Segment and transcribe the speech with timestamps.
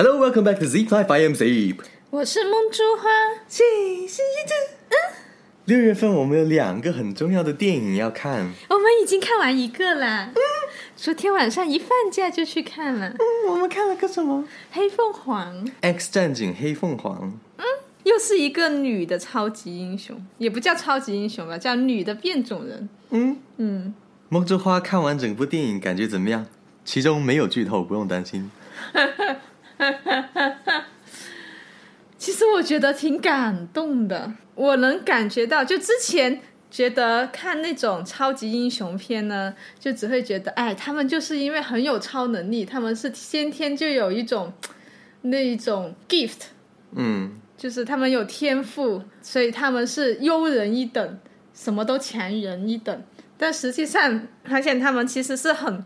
[0.00, 1.10] Hello, welcome back to Zip Life.
[1.12, 1.78] I am Zip.
[2.10, 3.08] 我是梦珠花，
[3.48, 3.64] 谢
[4.06, 4.22] 谢
[5.64, 8.48] 六月份我们有两个很重要的电影要看。
[8.68, 10.30] 我们已经看完一个啦。
[10.94, 13.10] 昨天晚上一放假就去看了
[13.50, 14.44] 《我们看了个什么？
[14.70, 17.16] 黑凤凰》，《X 战警：黑凤凰》。
[17.56, 17.64] 嗯
[18.04, 22.88] 又是一个女的超级英雄，也不叫超级英雄吧，叫女的变种人。
[23.10, 23.92] 嗯，嗯，
[24.28, 26.46] 梦之花看完整部电影感觉怎么样？
[26.84, 28.48] 其中没有剧透，不用担心。
[32.18, 44.52] 其实我觉得挺感动的，我能感觉到，就之前觉得看那种超级英雄片呢，就只会觉得，哎，他们就是因为很有超能力，他们是先天就有一种
[45.22, 46.48] 那一种 gift，
[46.92, 51.18] 嗯，就是他们有天赋，所以他们是优人一等，
[51.54, 53.02] 什么都强人一等。
[53.40, 55.84] 但实际上，发现他们其实是很，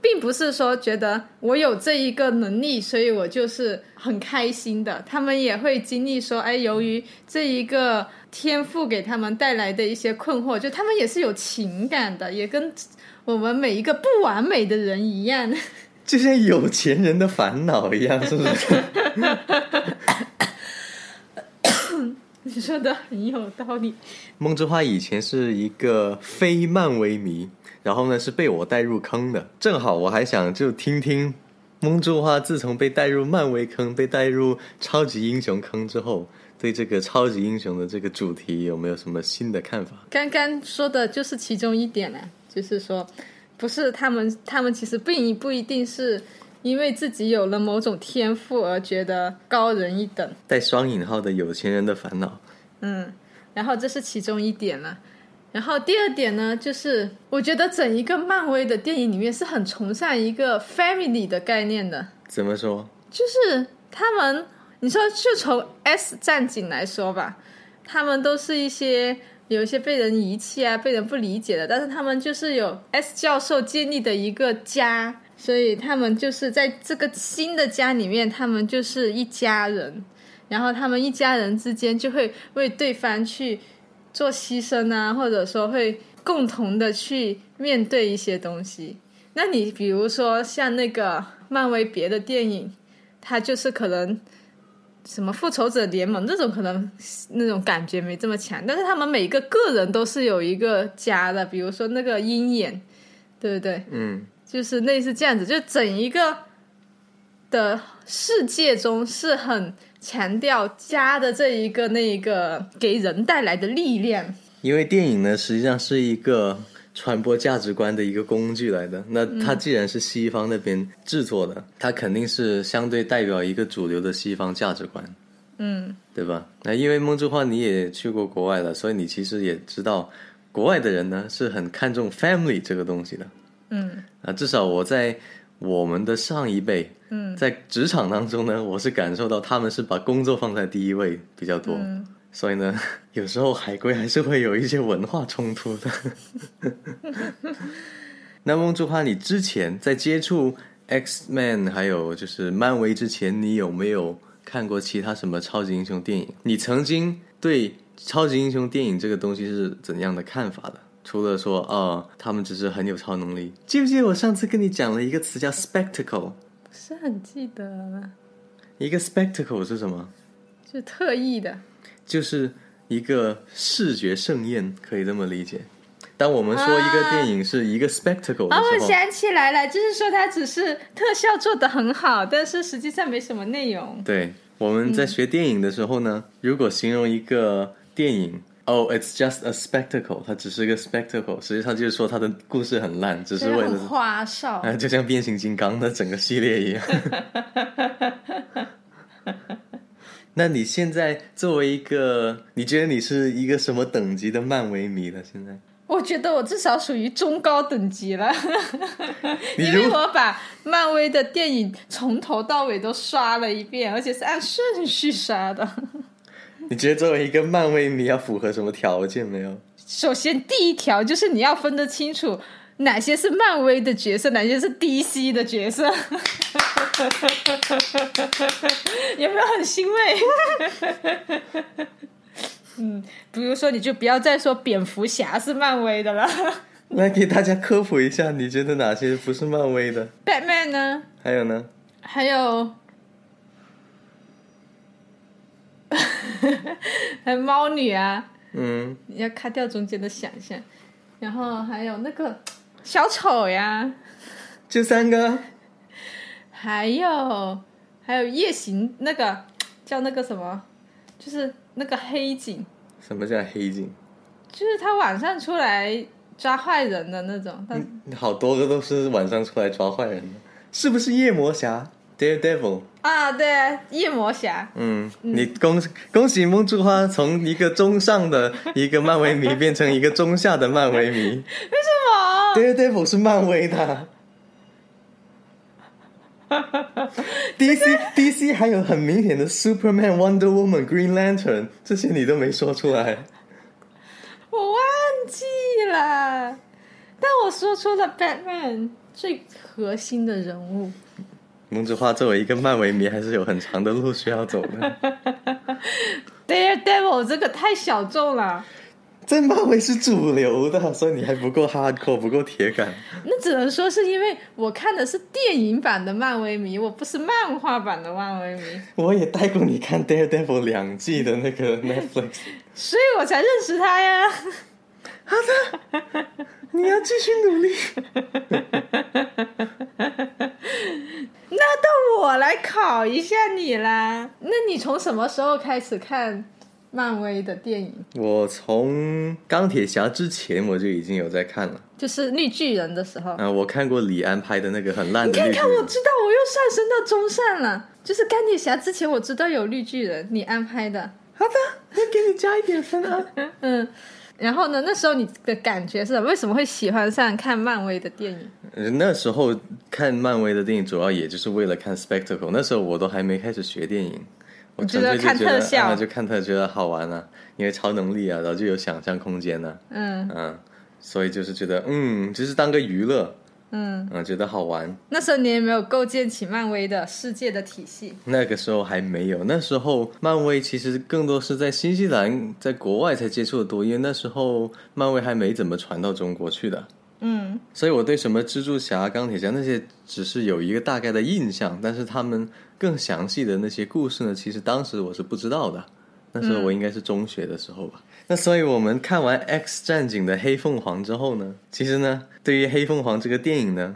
[0.00, 5.02] 并不是说觉得我有这一个能力，所以我就是很开心的。
[5.06, 12.72] 他们也会经历说，哎，由于这一个天赋给他们带来的一些困惑，就他们也是有情感的，也跟
[13.24, 15.52] 我们每一个不完美的人一样。
[16.04, 18.84] 就像有钱人的烦恼一样，是不是？
[22.44, 23.92] 你说的很有道理。
[24.38, 27.50] 梦之花以前是一个非漫威迷，
[27.86, 29.48] 然后呢是被我带入坑的。
[29.60, 31.32] 正好我还想就听听
[31.78, 39.92] 蒙住花自从被带入漫威坑、被带入超级英雄坑之后，对这个超级英雄的这个主题有没有什么新的看法？
[40.10, 42.18] 刚刚说的就是其中一点了，
[42.52, 43.06] 就是说，
[43.56, 46.20] 不是他们，他们其实并不一定是
[46.62, 52.40] 因为自己有了某种天赋而觉得高人一等，带双引号的有钱人的烦恼。
[52.80, 53.12] 嗯，
[53.54, 54.98] 然后这是其中一点了。
[55.56, 62.86] 然后第二点呢，就是我觉得整一个漫威的电影里面是很崇尚一个 family 的概念的，怎么说？
[63.10, 64.44] 就是他们，
[64.80, 67.38] 你说就从 S 战警来说吧，
[67.86, 69.16] 他们都是一些
[69.48, 80.04] 有一些被人遗弃啊、被人不理解的，但是他们就是有 S 教授建立的一个家，所以他们就是在这个新的家里面，他们就是一家人，
[80.50, 83.58] 然后他们一家人之间就会为对方去
[84.16, 88.96] 做牺牲啊，或者说会共同的去面对一些东西。
[89.34, 92.74] 那你比如说像那个漫威别的电影，
[93.20, 94.18] 它就是可能
[95.04, 96.90] 什么复仇者联盟这种，可能
[97.32, 102.80] 那种感觉没这么强，但是他们每个个人都是有一个家的，比如说那个鹰眼，
[103.38, 103.84] 对不对？
[103.90, 106.38] 嗯，就是类似这样子，就整一个
[107.50, 109.74] 的世界中是很
[110.06, 114.24] 强调家的这一个那一个给人带来的力量。
[114.60, 116.56] 因为电影呢，实际上是一个
[116.94, 119.02] 传播价值观的一个工具来的。
[119.08, 125.04] 那它既然是西方那边制作的，它肯定是相对代表一个主流的西方价值观，
[125.58, 126.46] 嗯，对吧？
[126.62, 130.08] 那因为梦之花你也去过国外了，所以你其实也知道，
[130.52, 133.26] 国外的人呢是很看重 family 这个东西的。
[133.70, 135.18] 嗯啊，至少我在
[135.58, 141.74] 我们的上一辈，嗯在职场当中呢，我是感受到他们是把工作放在第一位比较多。
[141.74, 142.78] 嗯所以呢，
[143.14, 145.90] 有时候海归还是会有一些文化冲突的。
[148.44, 150.54] 那梦珠花，你之前在接触
[150.86, 156.28] X Man 还有就是漫威之前，你有没有看过其他什么超级英雄电影？
[156.42, 160.78] 你曾经对超级英雄电影这个东西是怎样的看法的？
[161.06, 166.32] 除了说哦、他们只是很有超能力，记不记得我上次跟你讲了一个词叫 spectacle？
[166.64, 168.10] 不是很记得了，
[168.78, 170.08] 一个 spectacle 是什么？
[170.68, 171.60] 是特意的。
[172.04, 172.52] 就是
[172.88, 175.60] 一个视觉盛宴，可以这么理解。
[176.16, 184.02] 当我们说一个电影是一个 spectacle 的哦，我想起来了，就是说它只是特效做的很好，但是实际上没什么内容。
[184.04, 188.42] 对我们在学电影的时候呢，如果形容一个电影。
[188.66, 194.54] 哦、i t s just a spectacle，它只是一个 spectacle，实际上就是说它的故事很烂，只是为了很花哨。
[194.56, 196.82] 啊，就像变形金刚的整个系列一样。
[200.34, 205.22] 那你现在作为一个，你觉得你是一个什么等级的漫威迷了？
[205.24, 208.30] 现在我觉得我至少属于中高等级了，
[209.56, 215.66] 你如因为我把漫威的电影从头到尾都刷了一遍，而且是按顺序刷的。
[216.70, 219.56] 你觉得作为一个漫威迷要符合什么条件没有？
[219.86, 222.40] 首先，第一条就是你要分得清楚
[222.78, 225.86] 哪些是漫威的角色，哪些是 DC 的角色。
[229.16, 230.16] 有没有很欣慰？
[232.78, 233.02] 嗯，
[233.32, 236.28] 比如说，你就不要再说蝙蝠侠是漫威的了
[236.88, 241.02] 来给大家科普一下，你觉得哪些不是漫威的？，Batman 呢？
[241.22, 241.64] 还有呢？
[242.00, 242.70] 还有
[247.24, 250.58] 还有猫女啊，嗯，你要卡掉中间的想象，
[251.20, 252.38] 然后还有那个
[252.82, 253.92] 小丑呀，
[254.68, 255.38] 就三个。
[256.50, 257.60] 还有
[258.02, 259.44] 还有夜行那个
[259.84, 260.62] 叫那个什么，
[261.18, 262.64] 就是那个黑警，
[262.98, 263.92] 什么叫黑警？
[264.50, 266.04] 就是他晚上出来
[266.38, 270.40] 抓坏人的那种，但好多个都是晚上出来抓坏人的，
[270.72, 272.80] 是不是夜魔侠 Daredevil？
[273.02, 275.80] 啊，对，夜魔侠，嗯，你恭
[276.12, 281.18] 恭喜梦之花从一个中上的一个漫威迷变成一个中下的漫威迷。
[281.18, 284.08] 为什么？Daredevil 是漫威的。
[287.58, 293.24] DC DC 还有很明显的 Superman、Wonder Woman、Green Lantern，这些你都没说出来。
[294.50, 294.80] 我忘
[295.28, 295.44] 记
[295.90, 296.56] 了，
[297.20, 300.90] 但我说出了 Batman 最核心的人物。
[301.68, 304.96] 梦之花作为一个漫威迷，还是有很长的路需要走的。
[306.46, 308.64] Daredevil 这个太小众了，
[309.26, 312.94] 在漫威是主流的，所以你还不够 hardcore，不够铁杆。
[313.24, 322.38] 那只能说是因为我看的是电影版的漫威迷，我不是漫画版的漫威迷，我也带过你看 Daredevil 两季的那个 Netflix。
[322.74, 324.30] 所以我才认识他呀。
[325.24, 325.36] 好
[326.12, 326.24] 的
[326.70, 327.74] 你要继续努力。
[331.66, 334.30] 那到我来考一下你啦。
[334.38, 336.44] 那你从什么时候开始看
[336.92, 337.92] 漫威的电影？
[338.14, 341.80] 我从钢铁侠之前我就已经有在看了。
[341.98, 343.32] 就是绿巨人的时候。
[343.32, 347.88] 啊，我看过李安拍的那个很烂的你看看，我知道我又上升到中上了。
[348.04, 351.10] 就是钢铁侠之前我知道有绿巨人，你安排的。
[351.34, 351.54] 好的，
[351.90, 353.24] 那给你加一点分啊。
[353.60, 353.88] 嗯，
[354.38, 354.82] 然后呢？
[354.84, 356.20] 那时候你的感觉是？
[356.20, 358.50] 为什么会喜欢上看漫威的电影？
[358.74, 359.58] 呃那时候
[359.90, 362.50] 看漫威的电影，主要也就是为了看 spectacle。
[362.52, 364.24] 那时候我都还没开始学电影，
[364.76, 370.58] 我觉得特效啊，就看特觉得好玩啊，因为超能力啊，然后就有想象空间呢、嗯嗯，
[371.00, 373.34] 所以就是觉得嗯，就是当个娱乐，
[373.70, 374.96] 嗯，嗯，觉得好玩。
[375.10, 378.14] 那时候你也没有构建起漫威的世界的体系。
[378.24, 386.86] 那个时候还没有，那时候漫威其实更多是在新西兰，在国外才接触的多，因为那时候漫威还没怎么传到中国去的。
[387.20, 392.48] 嗯所以我对什么蜘蛛侠、钢铁侠那些只是有一个大概的印象，但是他们
[392.78, 395.84] 更详细的那些故事呢，其实当时我是不知道的。
[396.32, 398.02] 那时候我应该是中学的时候吧。
[398.28, 403.94] 那所以我们看完《X 战警》的黑凤凰之后呢，其实呢，对于黑凤凰这个电影呢，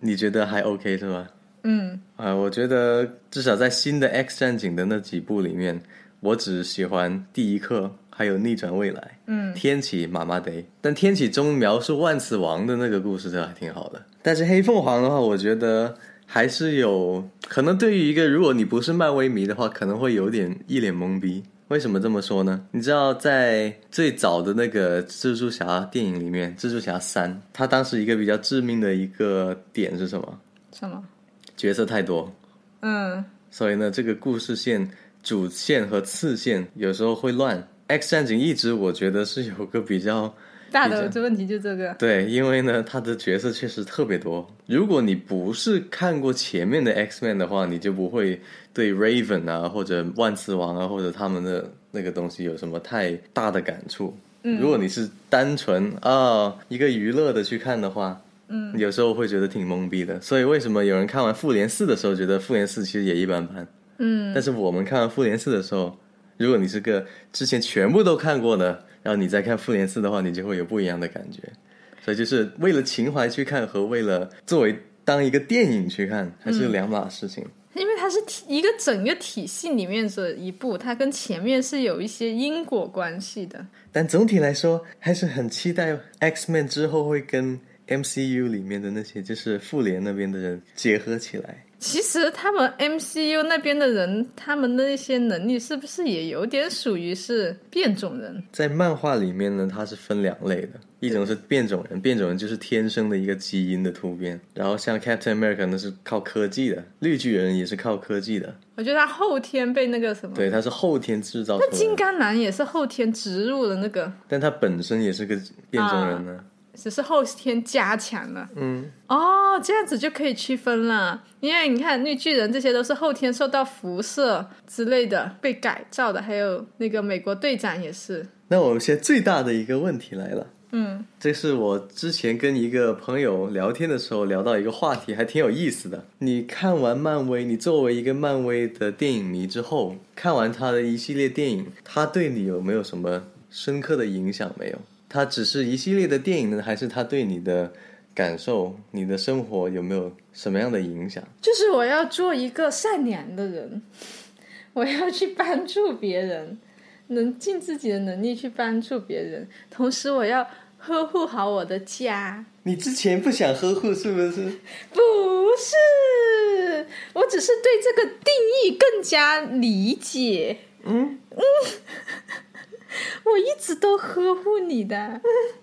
[0.00, 1.28] 你觉得还 OK 是吧？
[1.64, 5.82] 嗯啊、我觉得至少在新的《X 战警》的那几部里面，
[6.20, 9.18] 我只喜欢第一课，还有逆转未来。
[9.26, 14.02] 嗯天启麻麻得，但天启中描述万磁王的那个故事，这还挺好的。
[14.22, 15.94] 但是黑凤凰的话，我觉得
[16.24, 21.42] 还是有可能对于一个如果你不是漫威迷的话，可能会有点一脸懵逼。
[21.68, 22.66] 为什么这么说呢？
[22.70, 30.40] 你知道，在最早的那个蜘蛛侠电影里面，《蜘蛛侠三》，它当时一个比较致命的一个点是什么？
[30.72, 31.04] 什么？
[31.56, 32.32] 角色太多，
[32.80, 34.90] 嗯所以呢，这个故事线
[35.22, 37.66] 主线和次线有时候会乱。
[37.88, 40.32] X 战警一直我觉得是有个比较
[40.70, 41.94] 大的这问题就这个。
[41.98, 44.46] 对，因为呢，他的角色确实特别多。
[44.66, 48.40] 如果你不是看过前面的 X Man 的话，你就不会
[48.72, 54.16] 对 Raven 啊或者万磁王啊或者他们的那个东西有什么太大的感触。
[54.44, 60.20] 嗯如果你是单纯啊一个娱乐的去看的话，嗯，有时候会觉得挺懵逼的。
[60.20, 63.66] 所以为什么有人看完复联四的时候觉得复联四其实也一般般？
[63.98, 65.98] 嗯但是我们看完复联四的时候，
[66.38, 71.42] 如果你是个之前全部都看过的，然后你再看复联四的话，你就会有不一样的感觉。
[72.02, 77.44] 所以就是为了情怀去看和为了作为当一个电影去看，还是两码事情。
[77.74, 83.64] 因为它是体一个整个体系里面的一部，它跟前面是有一些因果关系的。
[83.92, 91.64] 但总体来说，还是很期待 X Men 之后会跟 MCU 里面的那些就是复联那边的人结合起来。
[91.78, 98.42] 其实他们 MCU 那边的人，他们的那些能力是不是也有点属于是变种人？
[98.50, 115.38] 在漫画里面呢，它是分两类的，一种是变种人，变种人就是天生的一个基因的突变，然后像 Captain America 那是靠科技的，绿巨人也是靠科技的，我觉得他后天被那个什么，对，他是后天制造出来的，金刚狼也是后天植入的那个，但他本身也是个
[115.70, 116.44] 变种人呢。
[116.80, 118.48] 只是后天加强了。
[118.54, 121.24] 嗯，哦，这样子就可以区分了。
[121.40, 128.24] 因为你看绿巨人这些都是后天受到辐射之类的被改造的，还有那个美国队长也是。
[128.46, 136.04] 那我们现在最大的一个问题来了，嗯，这是我之前跟一个朋友聊天的时候聊到一个话题，还挺有意思的。
[136.20, 144.78] 你看完漫威，你作为一个漫威的电影迷之后，看完他的一系列电影，他对你有没有什么深刻的影响没有？
[145.08, 147.72] 他只是一系列的电影呢，还是它对你的
[148.14, 151.22] 感受、你的生活有没有什么样的影响？
[151.40, 153.82] 就是我要做一个善良的人，
[154.74, 156.58] 我要去帮助别人，
[157.08, 160.46] 能尽自己的能力去帮助别人，同时我要
[160.76, 162.44] 呵护好我的家。
[162.64, 164.58] 你之前不想呵护是不是？
[164.92, 165.00] 不
[165.58, 170.58] 是，我只是对这个定义更加理解。
[170.84, 171.40] 嗯嗯
[173.24, 175.20] 我一直都呵护你的，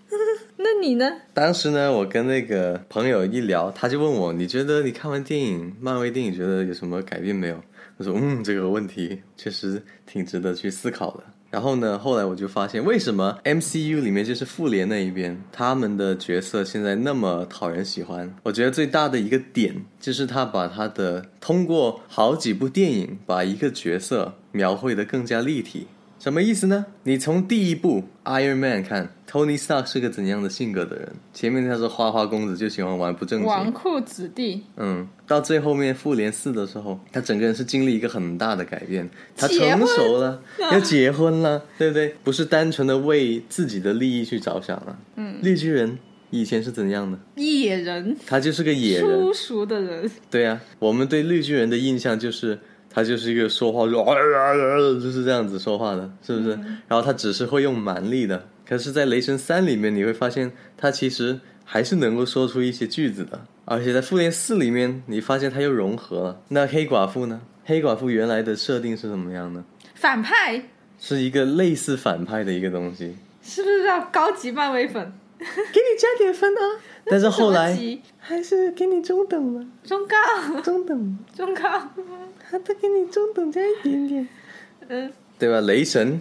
[0.58, 1.12] 那你呢？
[1.34, 7.62] 当时呢，我跟那个朋友一聊，他就问我：“你觉得你看完电影，漫威电影，觉得有什么改变没有？”
[7.98, 18.36] 我说：“嗯，这个问题确实挺值得去思考的。”然后呢，后来我就发现，为什么 MCU 里面就是复联那一边，他们的角色现在那么讨人喜欢？
[18.44, 25.88] 我觉得最大的一个点就是他把他的通过好几部电影，把一个角色描绘的更加立体。
[26.25, 26.84] 什么意思呢？
[27.03, 31.08] 你从第一部 Iron Man 看，Tony Stark 是个怎样的性格的人？
[31.32, 33.48] 前面他是花花公子，就喜欢玩不正经。
[33.48, 42.15] 纨绔子弟，嗯，到最后面复联四的时候，他整个人是经历一个很大的改变，他成熟了，要结婚了， 对不对？
[42.24, 44.98] 不是单纯的为自己的利益去着想了。
[45.17, 46.00] 嗯，绿巨人
[46.32, 47.20] 以前是怎样的？
[47.36, 49.22] 野人，他就是个野人。
[49.22, 52.58] 粗俗的人，对啊、我们对绿巨人的印象就是
[52.95, 56.51] 他就是一个说话就哎呀呀， 就是这样子说话的，是不是？
[56.87, 66.41] 然后他只是会用蛮力的，可是，在雷神三里面，你会发现他其实还是能够说出一些句子的，而且在复联四里面，你发现他又融合了。
[66.47, 67.41] 那黑寡妇呢？
[67.65, 69.65] 黑寡妇原来的设定是怎么样呢？
[69.95, 70.63] 反派
[70.97, 75.11] 是一个类似反派的一个东西，是不是叫高级漫威粉？
[75.37, 76.61] 给你加点分啊！
[77.07, 77.77] 但是后来
[78.27, 81.62] 还是给你中等吧，中高，中等，中高，
[82.44, 84.27] 还得给你中等加一点点。
[84.88, 85.62] 嗯对吧？
[85.62, 86.20] 雷神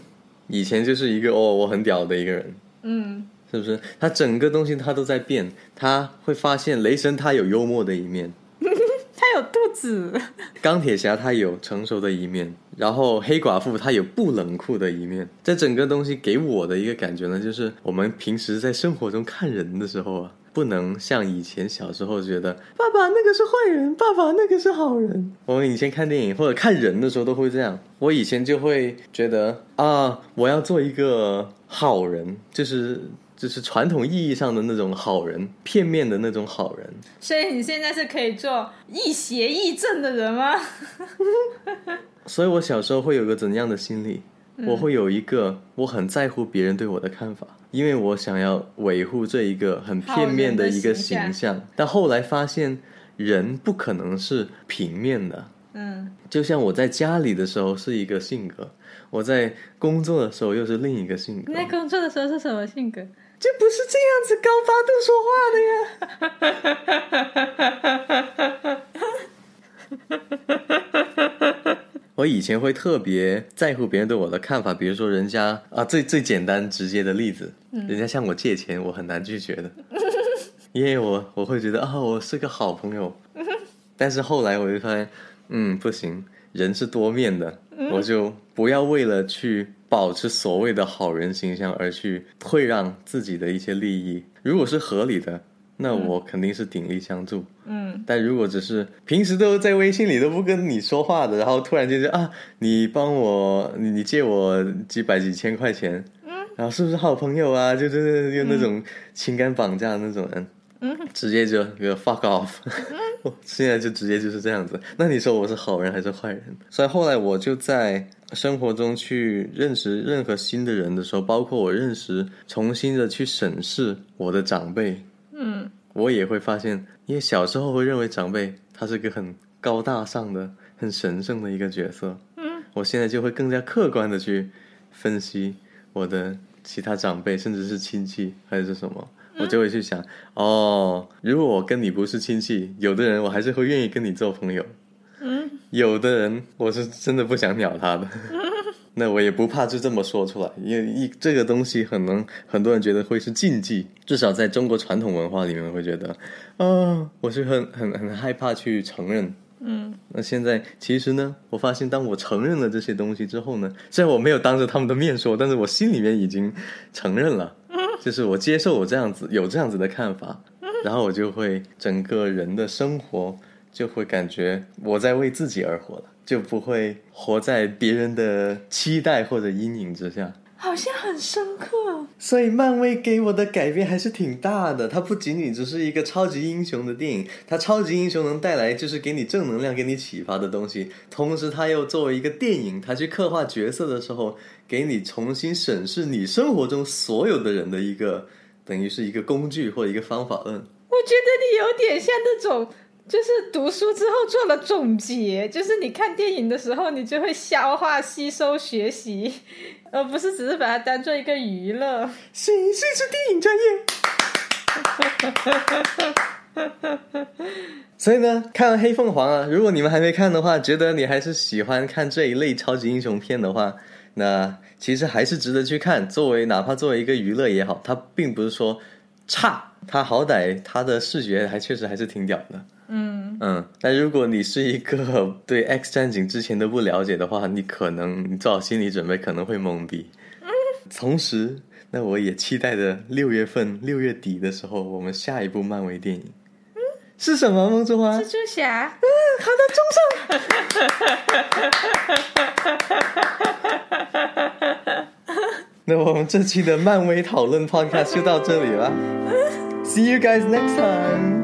[0.49, 3.80] 以前就是一个哦，我很屌的一个人，嗯，是不是？
[3.99, 8.30] 他整个东西他都在变，他会发现雷神他有幽默的一面，
[8.61, 10.12] 他有肚子，
[10.61, 15.26] 钢铁侠他有成熟的一面，然后黑寡妇他有不冷酷的一面。
[15.42, 20.32] 这整个东西给我的一个感觉呢，就是我们平时在生活中看人的时候啊。
[20.54, 25.32] 不能像以前小时候觉得爸爸那个是坏人，爸爸那个是好人。
[25.46, 27.76] 我们以前看电影或者看人的时候都会这样。
[27.99, 33.00] 我以前就会觉得啊，我要做一个好人，就是
[33.37, 36.88] 就是传统意义上的那种好人，片面的那种好人。
[37.18, 40.54] 所以你现在是可以做亦邪亦正的人吗？
[42.26, 44.23] 所以我小时候会有个怎样的心理？
[44.58, 51.61] 我会有一个我很在乎别人对我的看法，因为我想要维护这一个很片面的一个形象。
[51.75, 52.78] 但后来发现，
[53.16, 55.44] 人不可能是平面的。
[55.73, 58.70] 嗯，就像我在家里的时候是一个性格，
[59.11, 63.00] 我在工作的时候又是另一个性格你，在工作的时候是什么性格？
[63.40, 65.58] 就不是这样子高八度说话的
[71.66, 71.75] 呀。
[72.16, 79.71] 我以前会特别在乎别人对我的看法，比如说人家啊，最最简单直接的例子，人家向我借钱，我很难拒绝的，
[80.73, 83.14] 因为我我会觉得啊，我是个好朋友，
[83.97, 85.09] 但是后来我就发现，
[85.49, 87.59] 嗯，不行，人是多面的，
[87.90, 94.23] 我就不要为了去保持所谓的好人形象而去退让自己的一些利益。
[94.44, 95.42] 如果是合理的，
[95.84, 97.44] 那我肯定是鼎力相助。
[97.66, 107.74] 嗯，但如果只是平时都在微信里都不跟你说话的，然后突然间就啊，你帮我，你你借我几百几千块钱，嗯，然后是不是好朋友啊？
[107.74, 110.46] 就就是用那种情感绑架的那种人，
[110.80, 112.48] 嗯，直接就给我 fuck off。
[113.22, 114.80] 我现在就直接就是这样子。
[114.96, 116.42] 那你说我是好人还是坏人？
[116.70, 125.00] 所以后来我就在生活中去认识任何新的人的时候，包括我认识重新的去审视我的长辈，
[125.44, 132.18] 嗯，我也会发现，因为小时候会认为长辈他是个很高大上的、很神圣的一个角色。
[132.38, 134.48] 嗯，我现在就会更加客观的去
[134.90, 135.56] 分析
[135.92, 139.06] 我的其他长辈，甚至是亲戚还是什么，
[139.38, 144.64] 我就会去想，哦，如果我跟你不是亲戚，有的人我还是会愿意跟你做朋友。
[145.20, 148.08] 嗯，有的人我是真的不想鸟他的。
[148.94, 156.16] 那我也不怕就这么说出来，因为一这个东西可能很多人觉得会是禁忌，至少在中国传统文化里面会觉得，
[156.56, 159.34] 啊，我是很很很害怕去承认。
[159.66, 166.52] 嗯，那现在其实呢，我发现当我承认了这些东西之后呢，虽然我没有当着他们的面说，但是我心里面已经
[166.92, 167.56] 承认了。
[168.00, 170.38] 就是我接受我这样子有这样子的看法，
[170.84, 173.34] 然后我就会整个人的生活
[173.72, 180.32] 就会感觉我在为自己而活了，就不会活在别人的期待或者阴影之下。
[180.56, 181.66] 好像很深刻。
[182.18, 198.26] 所以漫威给我的改变还是挺大的，它不仅仅只是一个超级英雄的电影，它超级英雄能带来就是给你正能量、给你启发的东西，同时它又作为一个电影，它去刻画角色的时候，给你重新审视你生活中所有的人的一个，
[198.64, 200.54] 等于是一个工具或者一个方法论。
[200.54, 202.68] 我觉得你有点像那种，
[203.06, 209.42] 就是读书之后做了总结，就是你看电影的时候，你就会消化、吸收、学习，
[209.92, 212.08] 而不是只是把它当做一个娱乐。
[212.32, 213.62] 谁谁是电影专业？
[217.99, 223.76] 所以呢，看完《黑凤凰》啊，如果你们还没看的话，觉得你还是喜欢看这一类超级英雄片的话，
[224.14, 226.08] 那其实还是值得去看。
[226.08, 228.80] 作为哪怕作为一个娱乐也好，它并不是说
[229.26, 232.64] 差，它好歹它的视觉还确实还是挺屌的。
[232.88, 240.10] 嗯，嗯，但如果你是一个 对《X 战警》之前都不了解的话，你可能你做好心理准备，可能会懵逼。
[240.96, 241.58] 同时，
[241.90, 246.22] 那我也期待着六月份、六月底的时候，我们下一部漫威电影。
[247.16, 247.70] 是什么？
[247.70, 248.18] 梦之花？
[248.18, 248.98] 蜘蛛侠。
[249.00, 249.06] 嗯
[249.40, 250.04] 好的，中上。
[255.86, 258.90] 那我们这期的漫威讨论 Podcast 就到这里了。
[259.84, 261.43] See you guys next time.